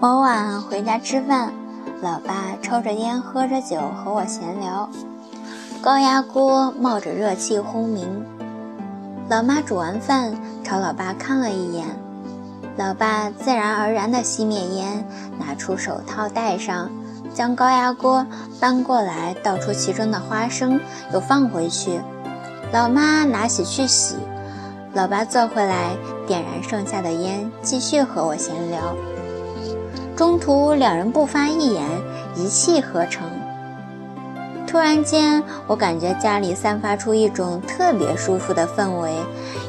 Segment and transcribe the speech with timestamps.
[0.00, 1.52] 某晚回家吃饭，
[2.00, 4.88] 老爸抽着烟，喝着酒和我闲聊。
[5.82, 8.24] 高压锅冒着热气轰鸣，
[9.28, 10.32] 老妈煮完饭
[10.62, 11.84] 朝老爸看了一眼，
[12.76, 15.04] 老爸自然而然地熄灭烟，
[15.36, 16.88] 拿出手套戴上，
[17.34, 18.24] 将高压锅
[18.60, 20.80] 搬过来，倒出其中的花生，
[21.12, 22.00] 又放回去。
[22.72, 24.14] 老妈拿起去洗，
[24.94, 28.94] 老爸坐回来，点燃剩下的烟，继续和我闲聊。
[30.18, 31.84] 中途两人不发一言，
[32.34, 33.24] 一气呵成。
[34.66, 39.14] 突然间，我感觉家里散发出一种特别舒服的氛围，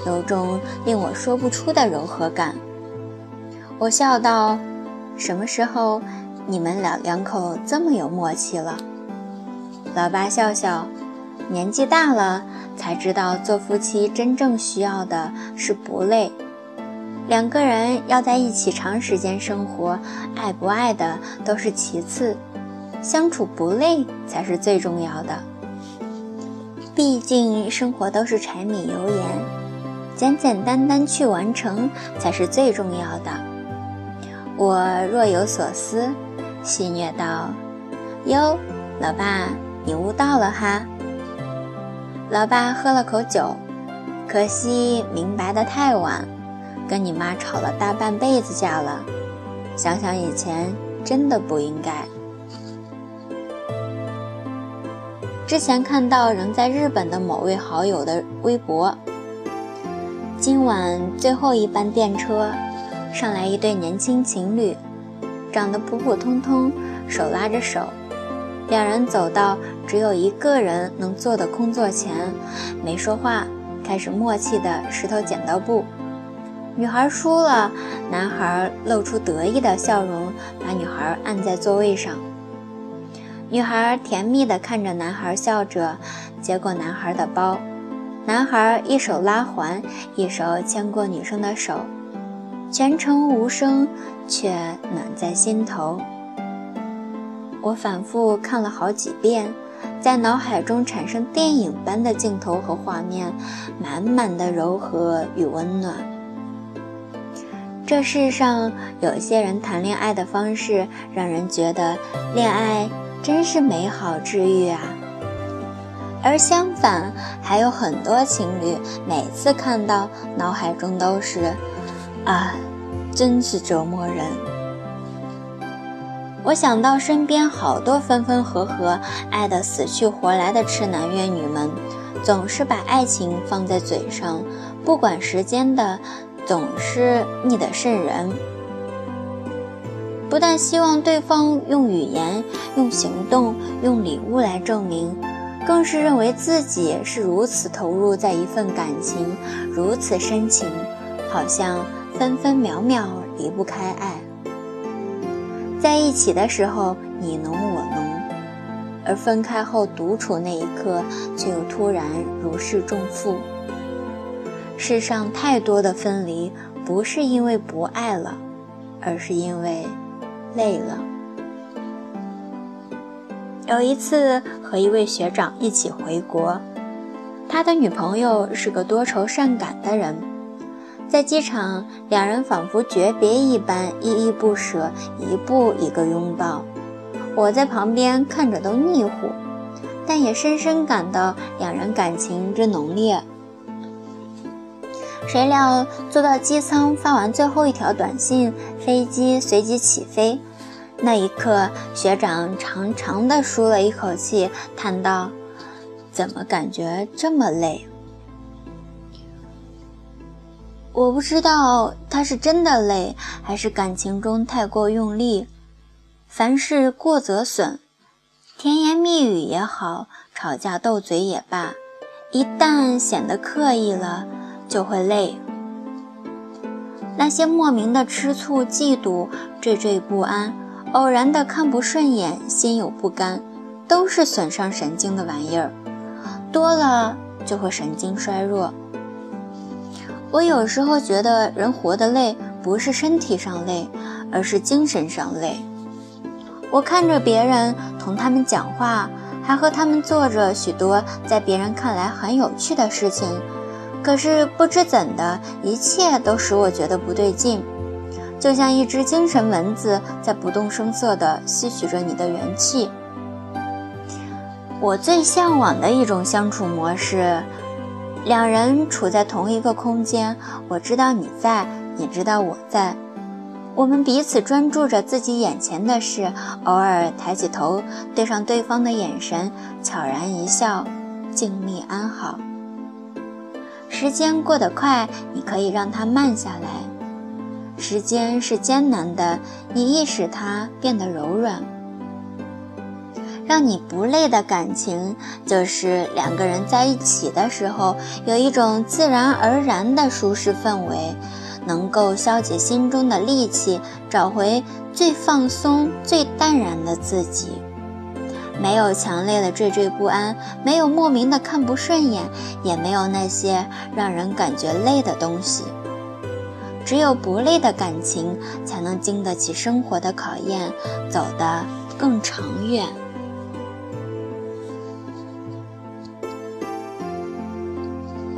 [0.07, 2.55] 有种令我说不出的柔和感。
[3.77, 4.57] 我笑道
[5.15, 6.01] ：“什么时候
[6.47, 8.75] 你们老两口这么有默契了？”
[9.93, 10.87] 老爸笑笑
[11.47, 12.41] ：“年纪大了，
[12.75, 16.31] 才知道做夫妻真正需要的是不累。”
[17.29, 19.99] 两个人要在一起长时间生活，
[20.35, 22.35] 爱不爱的都是其次，
[23.03, 25.37] 相处不累才是最重要的。
[26.95, 29.25] 毕竟生活都是柴米油盐，
[30.15, 33.31] 简简单单去完成才是最重要的。
[34.57, 36.09] 我若有所思，
[36.63, 37.51] 戏谑道
[38.25, 38.57] ：“哟，
[38.99, 39.49] 老爸，
[39.85, 40.81] 你悟到了哈？”
[42.31, 43.55] 老爸喝了口酒，
[44.27, 46.27] 可惜明白的太晚。
[46.89, 48.99] 跟你妈吵了大半辈子架了，
[49.75, 50.73] 想想以前
[51.05, 52.03] 真的不应该。
[55.45, 58.91] 之前看到仍在日本的某位好友的微博，
[60.39, 62.49] 今晚最后一班电车
[63.13, 64.75] 上来一对年轻情侣，
[65.51, 66.71] 长得普普通通，
[67.07, 67.81] 手拉着手，
[68.67, 72.13] 两人走到只有一个人能坐的空座前，
[72.83, 73.45] 没说话，
[73.83, 75.83] 开始默契的石头剪刀布。
[76.79, 77.69] 女孩输了，
[78.09, 82.15] 男孩露出得意的笑容，把女孩按在座位上。
[83.49, 85.97] 女孩甜蜜地看着男孩，笑着
[86.41, 87.59] 接过男孩的包。
[88.25, 89.83] 男孩一手拉环，
[90.15, 91.81] 一手牵过女生的手，
[92.71, 93.85] 全程无声，
[94.25, 94.49] 却
[94.93, 95.99] 暖在心头。
[97.61, 99.53] 我反复看了好几遍，
[99.99, 103.33] 在脑海中产生电影般的镜头和画面，
[103.83, 105.93] 满满的柔和与温暖。
[107.89, 111.97] 这世上有些人谈恋爱的方式，让人觉得
[112.35, 112.87] 恋爱
[113.23, 114.79] 真是美好治愈啊。
[116.21, 117.11] 而相反，
[117.41, 118.77] 还有很多情侣，
[119.07, 120.07] 每次看到，
[120.37, 121.51] 脑海中都是
[122.25, 122.53] 啊，
[123.11, 124.17] 真是折磨人。
[126.43, 128.99] 我想到身边好多分分合合、
[129.31, 131.67] 爱得死去活来的痴男怨女们，
[132.21, 134.43] 总是把爱情放在嘴上，
[134.85, 135.99] 不管时间的。
[136.49, 138.31] 总是腻得渗人，
[140.31, 142.43] 不但希望对方用语言、
[142.75, 145.15] 用行动、用礼物来证明，
[145.67, 149.37] 更是认为自己是如此投入在一份感情，
[149.71, 150.67] 如此深情，
[151.29, 151.85] 好像
[152.17, 153.07] 分分秒秒
[153.37, 154.19] 离不开爱。
[155.79, 158.21] 在一起的时候你侬我侬，
[159.05, 161.03] 而分开后独处那一刻，
[161.37, 162.03] 却又突然
[162.41, 163.35] 如释重负。
[164.81, 166.49] 世上太多的分离，
[166.85, 168.33] 不是因为不爱了，
[169.01, 169.85] 而是因为
[170.55, 170.97] 累了。
[173.67, 176.57] 有一次和一位学长一起回国，
[177.49, 180.15] 他的女朋友是个多愁善感的人，
[181.09, 184.89] 在机场，两人仿佛诀别一般，依依不舍，
[185.19, 186.63] 一步一个拥抱。
[187.35, 189.27] 我在旁边看着都腻乎，
[190.07, 193.21] 但也深深感到两人感情之浓烈。
[195.29, 200.41] 谁料坐到机舱，发完最后一条短信，飞机随即起飞。
[200.97, 205.29] 那一刻，学长长长的舒了一口气，叹道
[206.11, 207.87] ：“怎么感觉这么累？”
[210.93, 215.47] 我不知道他是真的累，还是感情中太过用力。
[216.27, 217.79] 凡事过则损，
[218.57, 221.73] 甜言蜜语也好，吵架斗嘴也罢，
[222.31, 224.25] 一旦显得刻意了。
[224.69, 225.35] 就会累。
[227.17, 229.27] 那些莫名的吃醋、嫉妒、
[229.61, 230.53] 惴惴不安、
[230.93, 233.41] 偶然的看不顺眼、心有不甘，
[233.87, 235.69] 都是损伤神经的玩意儿，
[236.49, 238.73] 多了就会神经衰弱。
[240.31, 243.89] 我有时候觉得，人活得累，不是身体上累，
[244.31, 245.59] 而是精神上累。
[246.71, 249.09] 我看着别人，同他们讲话，
[249.43, 253.27] 还和他们做着许多在别人看来很有趣的事情。
[254.03, 257.63] 可是不知怎的，一切都使我觉得不对劲。
[258.39, 262.89] 就像一只精神蚊子在不动声色地吸取着你的元气。
[264.79, 267.43] 我最向往的一种相处模式，
[268.23, 270.37] 两人处在同一个空间，
[270.69, 271.67] 我知道你在，
[271.97, 272.95] 你知道我在，
[273.75, 276.31] 我们彼此专注着自己眼前的事，
[276.63, 277.83] 偶尔抬起头
[278.15, 279.51] 对上对方的眼神，
[279.83, 280.85] 悄然一笑，
[281.35, 282.39] 静谧安好。
[283.89, 286.69] 时间过得快，你可以让它慢下来；
[287.77, 289.39] 时间是艰难的，
[289.73, 291.61] 你亦使它变得柔软。
[293.45, 297.95] 让你不累的感情，就是两个人在一起的时候，
[298.25, 301.15] 有一种自然而然的舒适氛围，
[301.65, 304.63] 能够消解心中的戾气，找回
[304.93, 307.53] 最放松、最淡然的自己。
[308.61, 312.23] 没有强烈的惴惴不安，没有莫名的看不顺眼，
[312.63, 313.65] 也没有那些
[313.95, 315.63] 让人感觉累的东西。
[316.85, 320.71] 只有不累的感情，才能经得起生活的考验，
[321.09, 321.63] 走得
[321.97, 322.85] 更长远。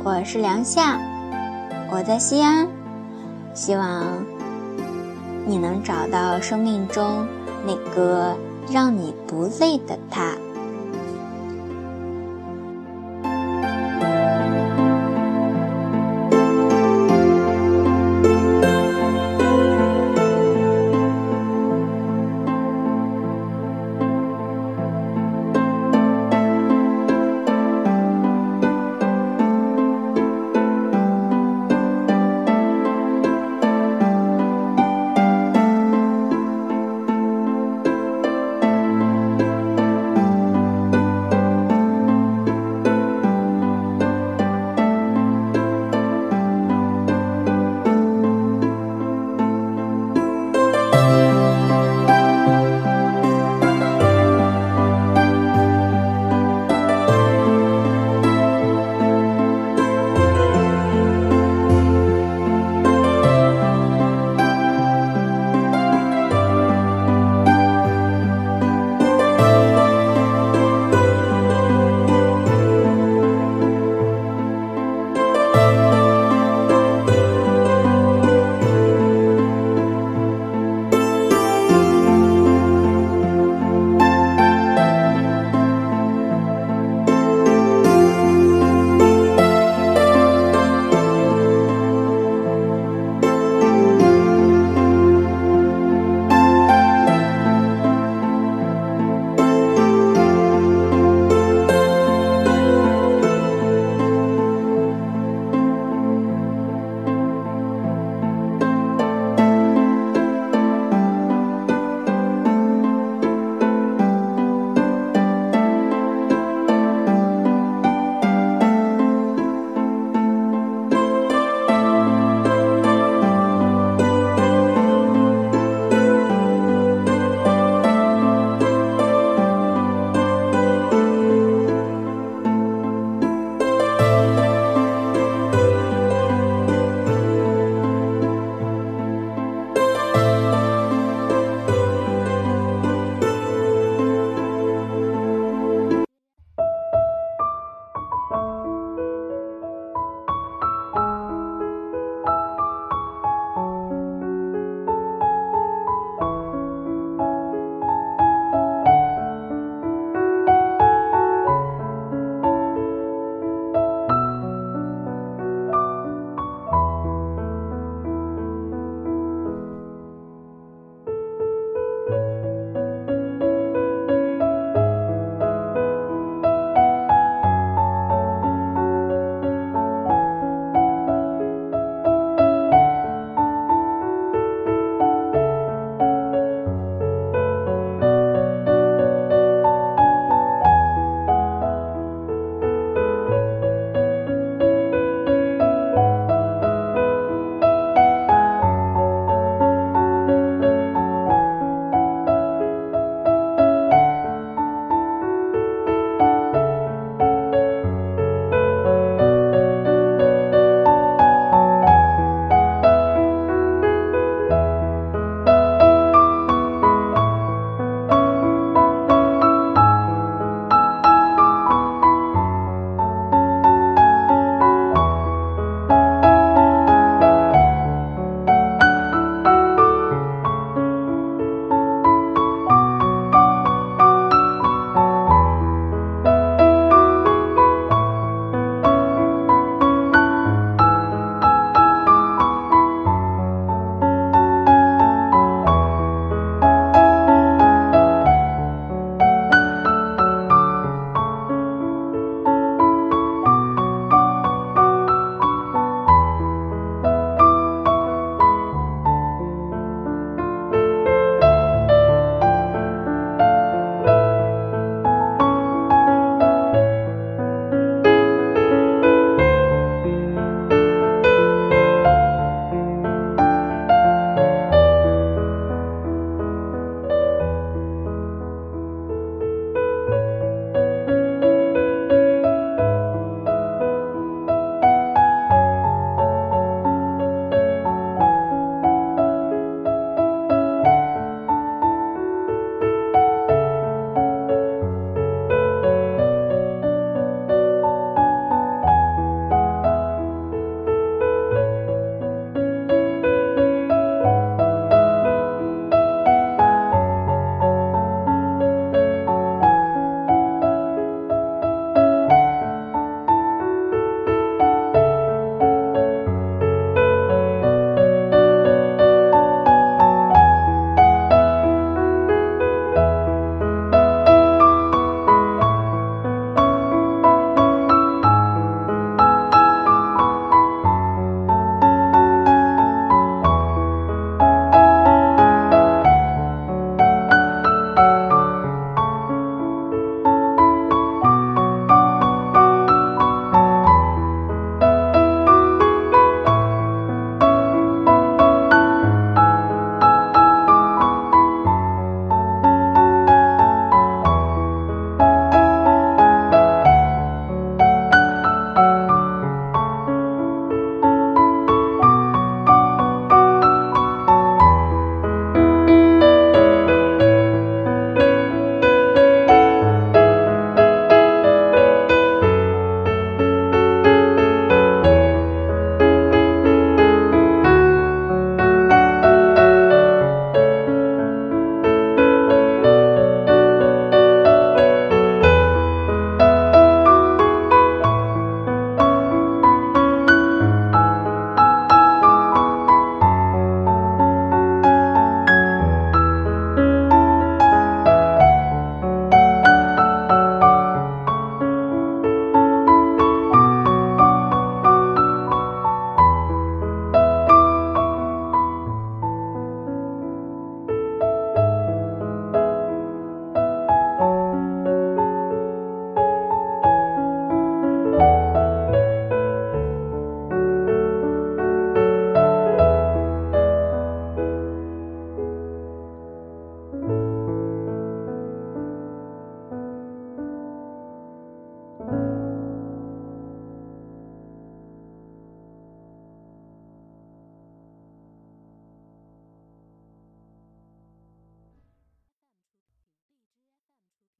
[0.04, 1.00] 我是梁夏，
[1.90, 2.68] 我在西安，
[3.54, 4.04] 希望
[5.46, 7.26] 你能找到生命中
[7.64, 8.36] 那个
[8.72, 10.51] 让你不累的他。